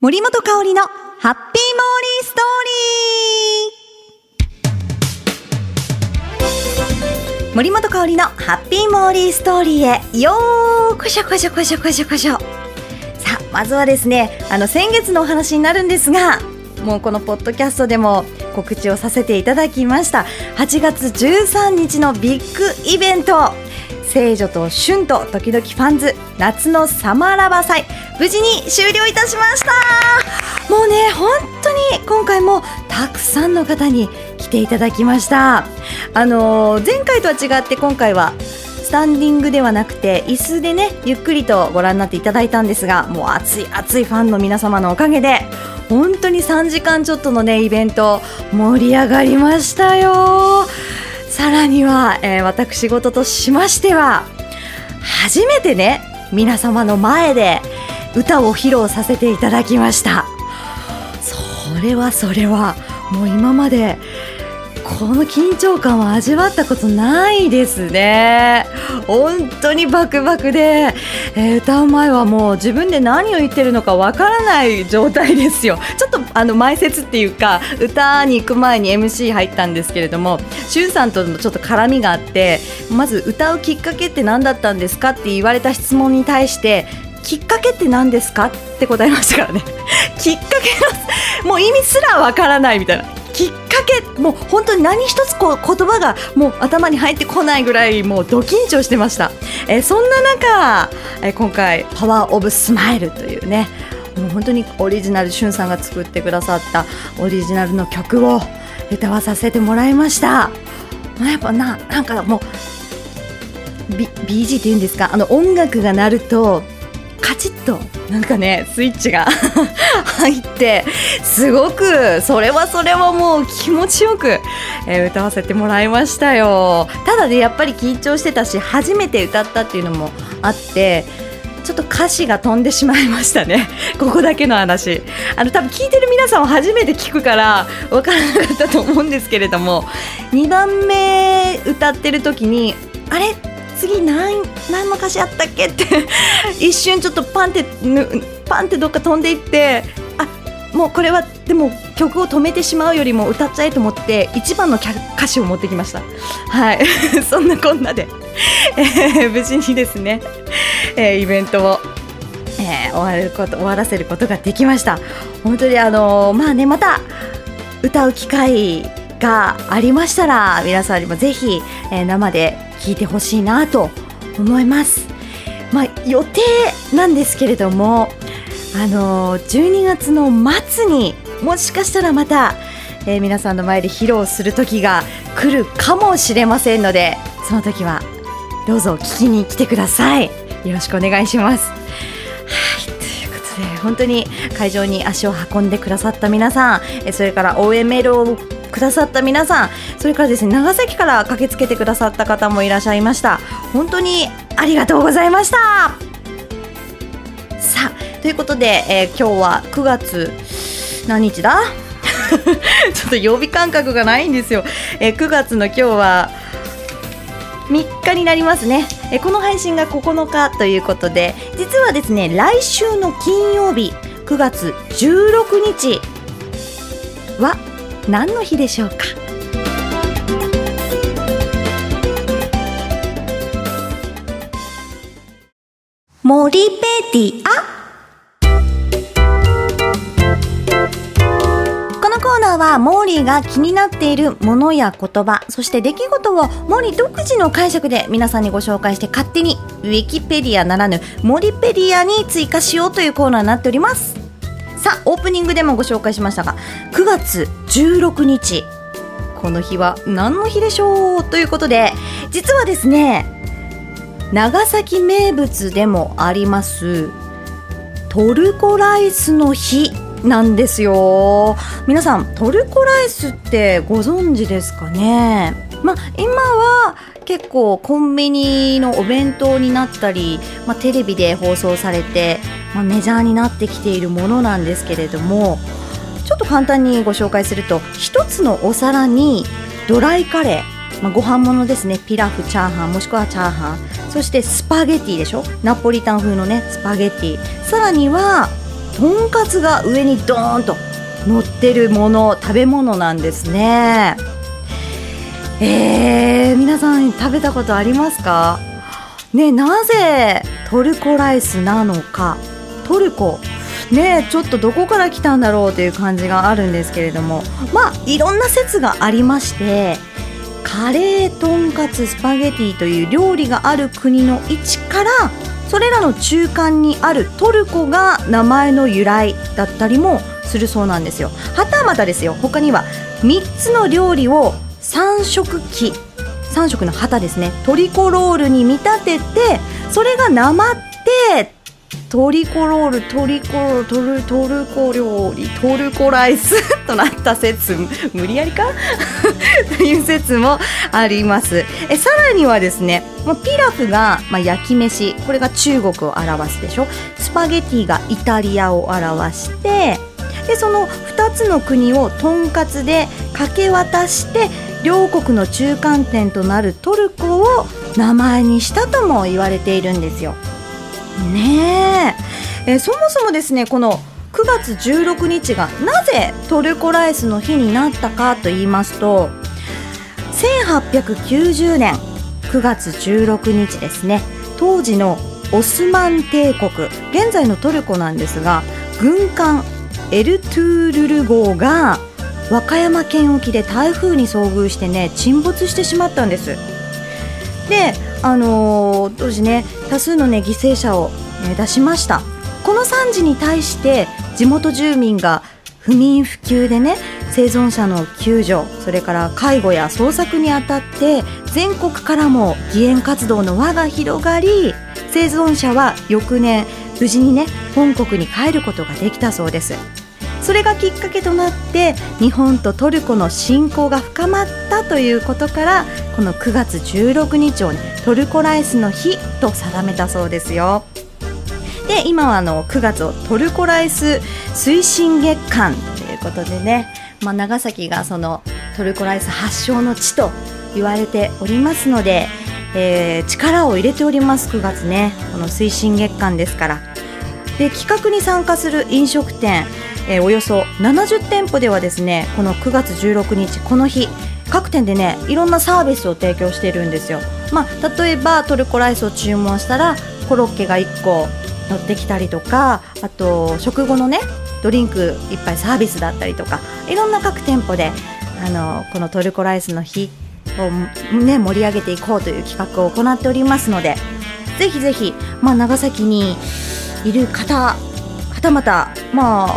[0.00, 2.44] 森本香里のハッピーモーリーストー
[7.42, 7.56] リー。
[7.56, 10.20] 森本香里のハッピーモーリーストーリーへ。
[10.20, 12.34] よーこしょこしょこしょこしょこしょ。
[12.34, 12.38] さ
[13.40, 16.38] あまずはですねあの先月のお話になるんですが
[16.84, 18.24] もうこのポッドキャストでも
[18.54, 20.26] 告知をさせていただきました。
[20.58, 23.52] 8月13日のビッグイベント。
[24.18, 27.84] 聖女と春と時々ファンズ夏のサマーラバー祭
[28.18, 29.70] 無事に終了いたしました。
[30.68, 31.30] もうね本
[31.62, 35.68] 当に今回もたくさんの方に来ていただきました。
[36.14, 45.42] あのー前回とは違って今回はスタンディングではなくて椅子でねゆっくりとご覧になっていただいたんですがもう熱い熱いファンの皆様のおかげで
[45.88, 48.20] 本当に3時間ちょっとのねイベント
[48.52, 50.66] 盛り上がりましたよ。
[51.38, 54.24] さらには、えー私事としましては
[55.00, 56.02] 初めてね
[56.32, 57.60] 皆様の前で
[58.16, 60.24] 歌を披露させていただきました。
[61.22, 62.74] それはそれは
[63.12, 63.98] もう今まで
[64.88, 68.66] この緊張感は味わったことないですね。
[69.06, 70.94] 本当にバクバクで、
[71.36, 75.78] えー歌う前はもう自分で何を言ってるのかわからない状態ですよ。
[75.98, 86.86] ちょっとあの前説っていうか歌に行く前に MC 入ったんですけれどもしゅんさんとのちょっと絡みがあってまず歌うきっかけって何だったんですかって言われた質問に対して
[87.22, 89.62] きっかけって何ですかって答えましたからね。
[90.18, 90.42] きっか
[91.42, 93.17] けのもう意味すらわからないみたいな。
[93.84, 99.30] けもう本当に何一つこう言葉がもう頭に入ってこないぐらいもうド緊張してました、
[99.68, 100.90] えーそんな中、
[101.22, 103.68] えー今回「パワーオブスマイルというね
[104.16, 106.84] もう本当にオリジナルしゅんさんが作ってくださった
[107.20, 108.40] オリジナルの曲を
[108.90, 110.50] 歌わさせてもらいました。
[111.20, 112.40] まあやっぱななんかも
[113.90, 115.10] う B BG っていうんですか？
[115.12, 116.62] あの音楽が鳴ると
[117.20, 117.78] カチッと
[118.12, 119.26] なんかねスイッチが
[120.18, 120.84] 入って
[121.22, 124.40] すごくそれはそれはもう気持ちよく、
[124.86, 126.88] えー歌わせてもらいましたよ。
[127.06, 130.10] ただねやっぱり緊張してたし初めて歌ったっていうのも
[130.42, 131.04] あって
[131.64, 133.68] ちょっと歌詞が飛んでしまいましたね。
[133.98, 135.02] ここだけの話。
[135.36, 139.84] あの多分聞いてる皆さんは初めて聞くから分からなかったと思うんですけれども
[140.32, 142.74] 2番目歌ってる時に
[143.10, 143.34] あれ？
[143.78, 145.66] 次何何の歌詞あったっけ？
[145.66, 145.84] って。
[146.58, 148.06] 一瞬ちょっとパンってぬ
[148.46, 149.84] パンってどっか飛んでいって
[150.18, 150.26] あ
[150.76, 156.02] もうこれはでも曲を止めてしまうよりも歌っちゃえと思って一番の歌詞を持ってきました。
[156.50, 156.78] はい。
[157.28, 158.06] そんなこんなで、
[158.76, 160.20] えー無事にですね、
[160.96, 161.80] えーイベントを
[162.58, 164.98] えー終わること終わらせることができました。
[165.44, 167.00] 本当にあのーまあねまた
[167.82, 168.82] 歌う機会
[169.20, 171.62] がありましたら皆さんにもぜひ、
[171.92, 173.90] えー生で聴いてほしいなと
[174.38, 175.06] 思います。
[175.72, 176.40] まあ予定
[176.94, 178.08] なんですけれども
[178.74, 180.30] あのー12月の
[180.66, 182.54] 末にもしかしたらまた、
[183.06, 185.02] えー皆さんの前で披露する時が
[185.36, 187.16] 来るかもしれませんので
[187.48, 188.00] その時は
[188.66, 190.30] どうぞ聞きに来てください。
[190.64, 191.70] よろしくお願いします。
[191.70, 198.36] はいということで本当に会場に足を運んでくださった皆さんそれから応援メールを
[198.68, 203.38] くださった皆さんそれからですね長崎から駆けつけてくださった方もいらっしゃいました。
[203.72, 205.56] 本当にありがとうございました。
[207.60, 210.32] さあということで、えー今日は9月
[211.06, 211.60] 何日だ？
[212.94, 214.64] ちょっと曜日感覚がないんですよ、
[215.00, 216.30] えー9月の今日は
[217.68, 218.86] 3日になりますね。
[219.12, 223.92] えこの配信が9日ということで実はですね来週の金曜日
[224.26, 226.00] 9月16日
[227.40, 227.56] は
[228.08, 228.96] 何の日でしょうか？
[236.22, 236.62] 森ペ
[237.12, 237.48] ディア。
[242.00, 254.17] このコーナーはモーリーが気になっているものや言葉そして出来事をモーリー独自の解釈で皆さんにご紹介して勝手にウィキペディアならぬモリペディアに追加しようというコーナーになっております。
[254.78, 256.56] さあオープニングでもご紹介しましたが
[256.92, 258.64] 9月16日
[259.40, 261.92] この日は何の日でしょうということで
[262.30, 263.26] 実はですね
[264.32, 267.10] 長崎名物でもあります
[268.08, 269.90] トルコライスの日
[270.24, 271.56] なんですよ。
[271.86, 275.54] 皆さんトルコライスってご存知ですかね？
[275.84, 282.40] まあ今は結構コンビニのお弁当になったり、まあ、テレビで放送されて、
[282.74, 285.58] まあ、メジャーになってきているものなんですけれども
[286.24, 289.44] ちょっと簡単にご紹介すると一つのお皿に
[289.88, 291.98] ドライカレー、まあ、ご飯物ですね。
[291.98, 293.78] ピラフチャーハンもしくはチャーハン。
[294.10, 295.42] そしてスパゲティでしょ？
[295.62, 297.38] ナポリタン風のねスパゲティ。
[297.64, 298.48] さらには
[298.96, 300.76] とんかつが上にドーンと
[301.26, 304.16] 乗ってるもの食べ物なんですね。
[305.60, 308.58] えー、皆さん食べたことありますか？
[309.32, 312.36] ねなぜトルコライスなのか。
[312.88, 313.38] トルコ。
[313.92, 317.42] ねちょっとどこから来たんだろうという感じがあるんですけれども。
[317.72, 319.96] まあいろんな説がありまして
[320.64, 325.10] カレーとんかつスパゲティという料理がある国の位置から
[325.68, 331.30] それらの中間にあるトルコが名前の由来だったりもするそうなんですよ。
[331.54, 332.34] はたまたですよ。
[332.34, 332.84] 他には
[333.22, 335.92] 3つの料理を3色機
[336.54, 337.52] 3色の旗ですね。
[337.64, 339.24] トリコロールに見立てて
[339.90, 340.74] それがなまっ
[341.34, 341.57] て
[342.10, 346.54] トリコロールトリコロトルトルコ料理トルコライス
[346.86, 347.76] となった説
[348.14, 348.62] 無理やりか？
[349.76, 350.58] という説も
[350.90, 351.66] あります。
[351.90, 353.02] えさらにはですね
[353.44, 356.86] ピラフが、まあ、焼き飯これが中国を表すでしょ？
[357.18, 359.98] スパゲティがイタリアを表して
[360.46, 364.48] でその2つの国をとんかつでかけ渡して
[364.82, 367.66] 両国の中間点となるトルコを
[367.98, 370.34] 名前にしたとも言われているんですよ。
[371.18, 372.16] ね
[372.66, 372.72] え。
[372.72, 374.00] えそもそもですねこの
[374.32, 379.30] 9月16日がなぜトルコライスの日になったかと言いますと
[380.32, 381.94] 1890年
[382.42, 384.20] 9月16日ですね
[384.58, 385.16] 当時の
[385.52, 386.70] オスマン帝国
[387.10, 388.62] 現在のトルコなんですが
[389.00, 389.64] 軍艦
[390.10, 391.98] エルトゥールル号が
[392.50, 396.56] 和歌山県沖で台風に遭遇してね沈没してしまったんです。
[397.68, 397.92] で
[398.22, 401.10] あのー、当時ね多数のね犠牲者を、
[401.46, 402.20] ね、出しました。
[402.64, 404.06] この惨事に対して
[404.36, 405.42] 地元住民が
[405.80, 406.96] 不眠不休でね
[407.30, 411.22] 生存者の救助それから介護や捜索にあたって
[411.54, 414.74] 全国からも義援活動の輪が広がり
[415.10, 416.66] 生存者は翌年
[417.00, 419.97] 無事にね本国に帰ることができたそうです。
[420.42, 425.84] それがきっかけとなって日本とトルコの親交が深まったということから
[426.16, 430.84] この9月16日を、ね、トルコライスの日と定めたそうですよ。
[431.88, 434.20] で今はあの9月をトルコライス
[434.52, 436.86] 推進月間ということでね、
[437.22, 438.42] まあ、長崎がその
[438.76, 440.30] トルコライス発祥の地と
[440.74, 442.26] 言われておりますので、
[442.76, 446.80] えー、力を入れております9月ねこの推進月間ですから
[447.58, 449.64] で企画に参加する飲食店
[450.08, 454.08] えー、およそ70店舗ではですねこの9月16日この日
[454.50, 457.20] 各店でねいろんなサービスを提供しているんですよ、
[457.52, 459.96] まあ、例えばトルコライスを注文したら
[460.28, 461.26] コロッケが1個
[461.68, 464.20] 乗ってきたりとかあと食後のね
[464.62, 467.92] ドリンク1杯サービスだったりとかいろんな各店舗で
[468.44, 470.10] あのこのトルコライスの日
[470.58, 473.96] を、ね、盛り上げていこうという企画を行っておりますので
[474.58, 475.12] ぜひぜひ、
[475.42, 476.36] まあ、長崎に
[477.04, 477.76] いる方
[478.38, 479.48] はたまた、まあ、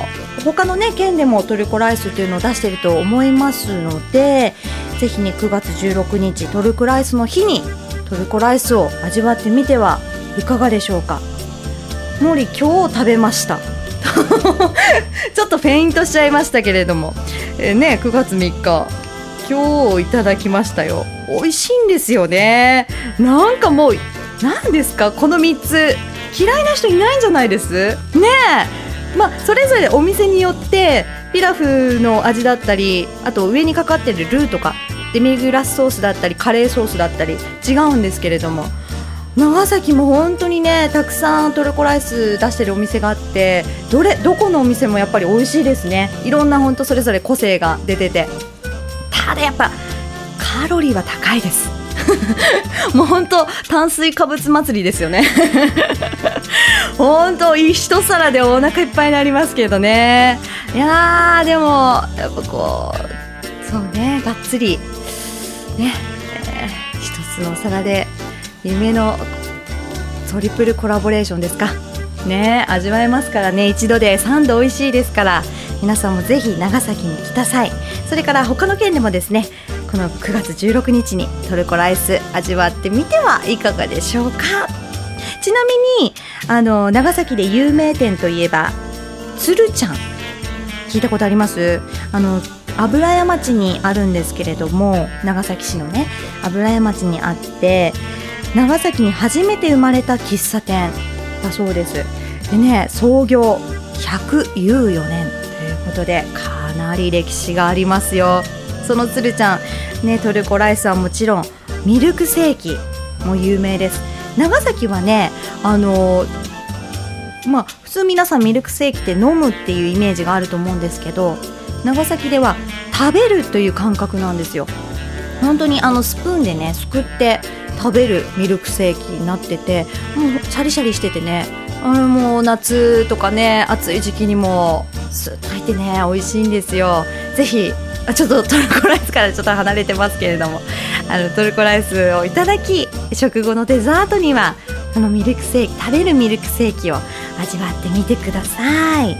[0.43, 4.55] 他のね県でもトルコライスっていうのを出していると思いますので
[4.99, 7.61] ぜひね9月16日トルコライスの日に
[8.09, 9.99] トルコライスを味わってみては
[10.37, 11.19] いかがでしょうか。
[12.21, 13.59] モリ今日食べました。
[15.33, 17.13] ちょっとフェイントしちゃいましたけれども、
[17.57, 18.87] えー、ね9月3日
[19.49, 21.05] 今日いただきましたよ。
[21.29, 22.87] 美味しいんですよね。
[23.19, 23.95] なんかもう
[24.41, 25.11] 何ですか？
[25.11, 25.95] この3つ。
[26.37, 27.97] 嫌いな人いないんじゃないです？
[28.15, 28.27] ね
[29.15, 29.17] え。
[29.17, 34.73] まあ、それぞれお店によってピラフの味だったりあと上にかかってるルーとか
[35.13, 37.35] デミグラスソースだったりカレーソースだったり
[37.67, 38.65] 違うんですけれども。
[39.35, 46.09] 長崎も本当にねたくさんトルコライス出してるお店があってどれどこのお店もやっぱり美味しいですね。
[46.25, 48.27] いろんな本当それぞれ個性が出てて。
[49.09, 49.71] ただやっぱ
[50.37, 51.80] カロリーは高いです。
[52.93, 55.23] もう本当炭水化物祭りですよね。
[56.97, 60.39] 本当一皿でお腹いっぱいになりますけどね。
[60.73, 64.79] いやでもやっぱこうそうねがっつり
[65.77, 65.93] ね、
[66.53, 68.07] えー、一つのお皿で
[68.63, 69.17] 夢の
[70.31, 71.69] トリプルコラボレーションですか。
[72.25, 73.67] ね味わえますからね。
[73.67, 75.43] 一度で3度美味しいですから。
[75.81, 77.71] 皆さんもぜひ長崎に来た際
[78.07, 79.47] それから他の県でもですね
[79.91, 84.39] この9月16日にトルコライス味わってみてはいかがでしょうか。
[85.43, 85.65] ちな
[85.99, 86.13] みに
[86.47, 88.71] あの長崎で有名店といえば
[89.37, 89.95] 鶴ちゃん。
[90.89, 91.81] 聞いたことあります？
[92.13, 92.41] あの
[92.77, 96.07] 油屋町にあるんですけれども長崎市のね
[96.43, 97.91] 油屋町にあって
[98.55, 100.89] 長崎に初めて生まれた喫茶店
[101.43, 102.05] だそうです。
[102.49, 103.55] でね創業
[103.95, 108.41] 114年ということでかなり歴史がありますよ。
[108.87, 109.59] そのつるちゃ
[110.03, 111.45] ん、ね、トルコライスはもちろん
[111.85, 112.77] ミルクセーキ
[113.25, 114.01] も有名です。
[114.37, 115.31] 長崎はね
[115.63, 116.25] あの
[117.47, 121.37] まあ普通皆さんミルクセーキって飲むっていうイメージがあると思うんですけど
[121.83, 122.55] 長崎では
[122.93, 124.67] 食べるという感覚なんですよ。
[125.41, 127.41] 本当にあのスプーンでねすくって
[127.77, 129.85] 食べるミルクセーキになってて
[130.15, 131.47] もうシャリシャリしててね
[131.83, 137.03] あのもう夏とかね暑い時期にもスッと入ってね美味しいんですよ。
[137.35, 137.73] ぜひ
[138.13, 140.61] ちょっとトルコライスからちょっと離れてますけれども。
[141.11, 144.55] あのトルコライスをいただき食後のデザートには
[144.93, 146.95] このミルクセーキ食べるミルクセーキを
[147.37, 149.07] 味わってみてください。
[149.07, 149.15] はい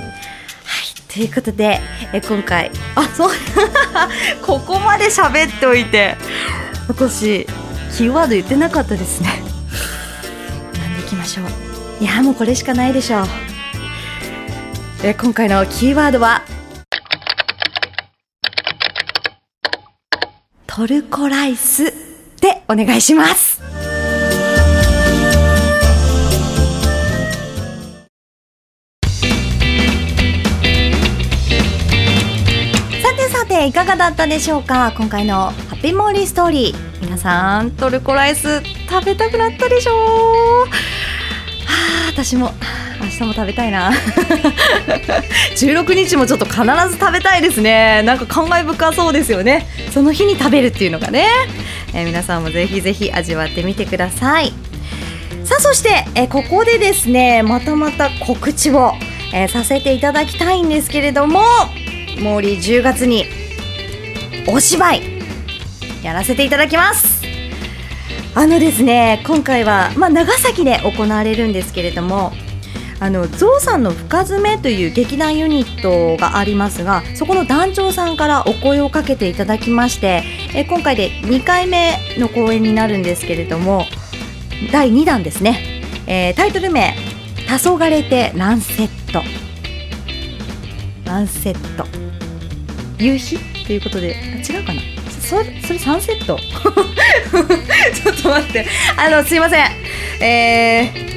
[1.13, 1.81] ということで
[2.13, 3.31] え今回あそう
[4.41, 6.15] ここまで喋っておいて
[6.87, 7.45] 私
[7.97, 9.43] キーワード言ってなかったですね。
[10.79, 12.03] なんでいきましょう。
[12.03, 13.27] いやもうこれしかないでしょう。
[15.03, 16.43] え今回のキーワードは
[20.73, 21.83] トルコライス
[22.39, 23.57] でお願いします。
[23.57, 23.63] さ
[33.17, 34.93] てさていかがだったでしょうか？
[34.95, 37.01] 今回のハッピーモーリーストーリー。
[37.01, 39.95] 皆さんトルコライス食べたくなったでしょう？
[39.97, 40.67] は
[42.07, 42.53] あ私も
[43.01, 43.91] 明日も食べたいな。
[45.57, 48.03] 16日もちょっと必ず食べたいですね。
[48.03, 49.67] なんか感慨深そうですよね。
[49.91, 51.27] その日に食べるっていうのがね、
[51.93, 54.53] えー、皆さんもぜひぜひ味わってみてください。
[55.43, 58.93] さあそして、えー、ここでですねまたまた告知を、
[59.33, 61.41] えー、させていただきたいんですけれども
[62.19, 63.25] モーリー10月に
[64.47, 65.01] お芝居
[66.03, 67.21] やらせていただきます。
[68.33, 72.31] あのですね今回は、まあ、長崎で行われるんですけれども
[73.01, 80.21] あのゾウさんの深爪という劇団ユニットがありますがそこの団長さんからお声をかけていただきまして
[80.53, 83.85] え今回で2回目の公演になるんですけれども
[84.71, 86.93] 第2弾ですね、えー、タイトル名
[87.49, 89.23] 「黄昏てランセット」
[91.03, 91.85] ランセット。
[92.99, 94.15] 夕日ということで
[94.47, 94.81] 違うかな？
[95.19, 96.37] そそれサンセット？
[97.99, 98.65] ちょっと待って。
[98.95, 99.65] あのすいません。
[100.21, 101.10] えー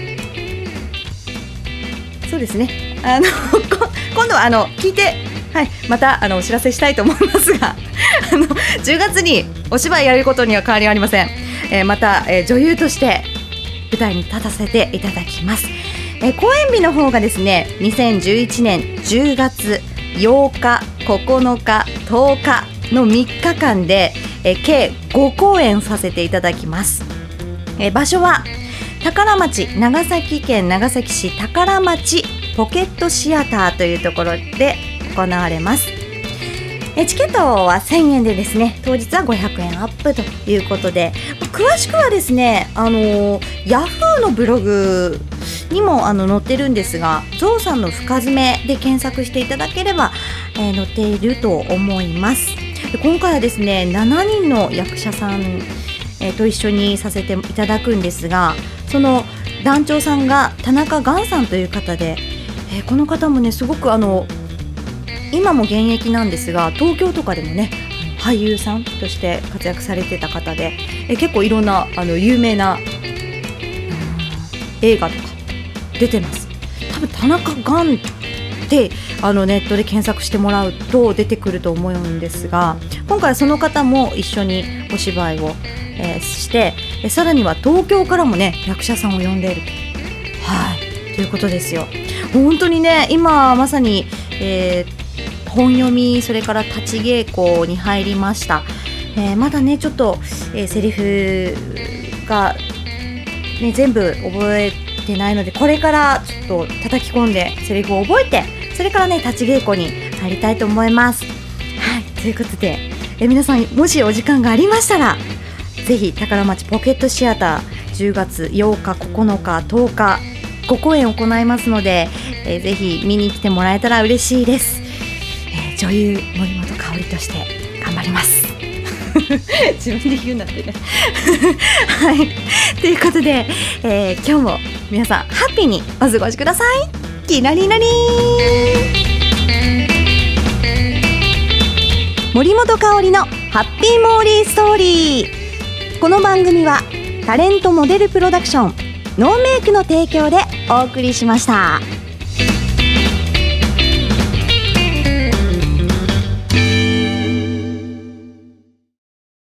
[2.34, 2.68] そうですね。
[3.04, 3.26] あの
[4.12, 5.14] 今度はあの聞いて、
[5.52, 7.76] はい、またあのお知らせしたいと思いますが、
[8.32, 11.30] あの10月にお芝居やることには変わりありません。
[11.70, 13.22] えー、また、えー、女優として
[13.92, 15.64] 舞台に立たせていただきます。
[16.22, 19.80] えー、公演日の方がですね、2011年10月
[20.16, 24.12] 8日、9日、10日の3日間で、
[24.42, 27.04] え計5公演させていただきます。
[27.78, 28.42] え場所は
[29.04, 32.24] 宝町長崎県長崎市宝町
[32.56, 34.76] ポケットシアターというところで
[35.14, 35.90] 行われます。
[36.96, 41.12] えチケットは1000円でですね当日は500円アップということで
[41.52, 45.20] 詳しくはですねあのヤフーのブログ
[45.70, 50.12] にもあの載ってるんですがゾウさんの深爪で検索していただければ、
[50.56, 52.56] えー、載っていると思います。
[52.90, 55.42] で今回はですね7人の役者さん、
[56.20, 58.54] えー、と一緒にさせていただくんですが
[58.94, 59.24] その
[59.64, 62.16] 団長さんが田中岩さんという方で、
[62.72, 64.24] えー、この方もねすごくあの
[65.32, 67.72] 今も現役なんですが東京とかでもね
[68.20, 72.78] 俳優さんとして活躍されてた方で、えー、結構いろんなあの有名な
[74.80, 75.22] 映画とか
[75.98, 76.46] 出てます。
[76.92, 77.98] 多分田中岩
[78.64, 78.90] って
[79.22, 82.76] あのネットで検索してもらうと出てくると思うんですが
[83.08, 85.50] 今回その方も一緒にお芝居を、
[85.98, 89.84] えー、してえさらには東京からもね役者さんを呼んでいると。
[90.44, 91.86] はいということですよ。
[92.32, 98.64] 本当にね今まさに、えー、本読みそれから立ち稽古に入りました。
[99.16, 100.18] えー、まだねちょっと、
[100.54, 101.54] えー、セリフ
[102.26, 102.54] が、
[103.62, 104.72] ね、全部覚え
[105.06, 108.44] てないのでこれからちょっと叩き込んでセリフを覚えて
[108.74, 109.88] それからね立ち稽古に
[110.20, 111.24] 入りたいと思います。
[111.24, 111.30] は
[112.00, 112.78] いということで、
[113.18, 115.16] え皆さんもしお時間がありましたら
[115.86, 120.18] ぜひ宝町ポケットシアター10月8日9日10日
[120.66, 122.08] 5公演行いますので、
[122.46, 124.80] えー、ぜひ見に来てもらえたら嬉しいです、
[125.50, 128.44] えー、女優森本香里として頑張ります。
[129.74, 130.72] 自分で言うんだってね。
[132.00, 132.80] はい。
[132.80, 133.46] ということで、
[133.82, 134.58] えー、今日も
[134.94, 137.26] 皆さんハッピーにお過ごしください。
[137.26, 137.84] きなりなり。
[142.32, 146.00] 森本香里のハッピーモーリーストーリー。
[146.00, 146.78] この番組は
[147.26, 148.74] タレントモデルプロダクション
[149.18, 150.36] ノーメイクの提供で
[150.70, 151.80] お送りしました。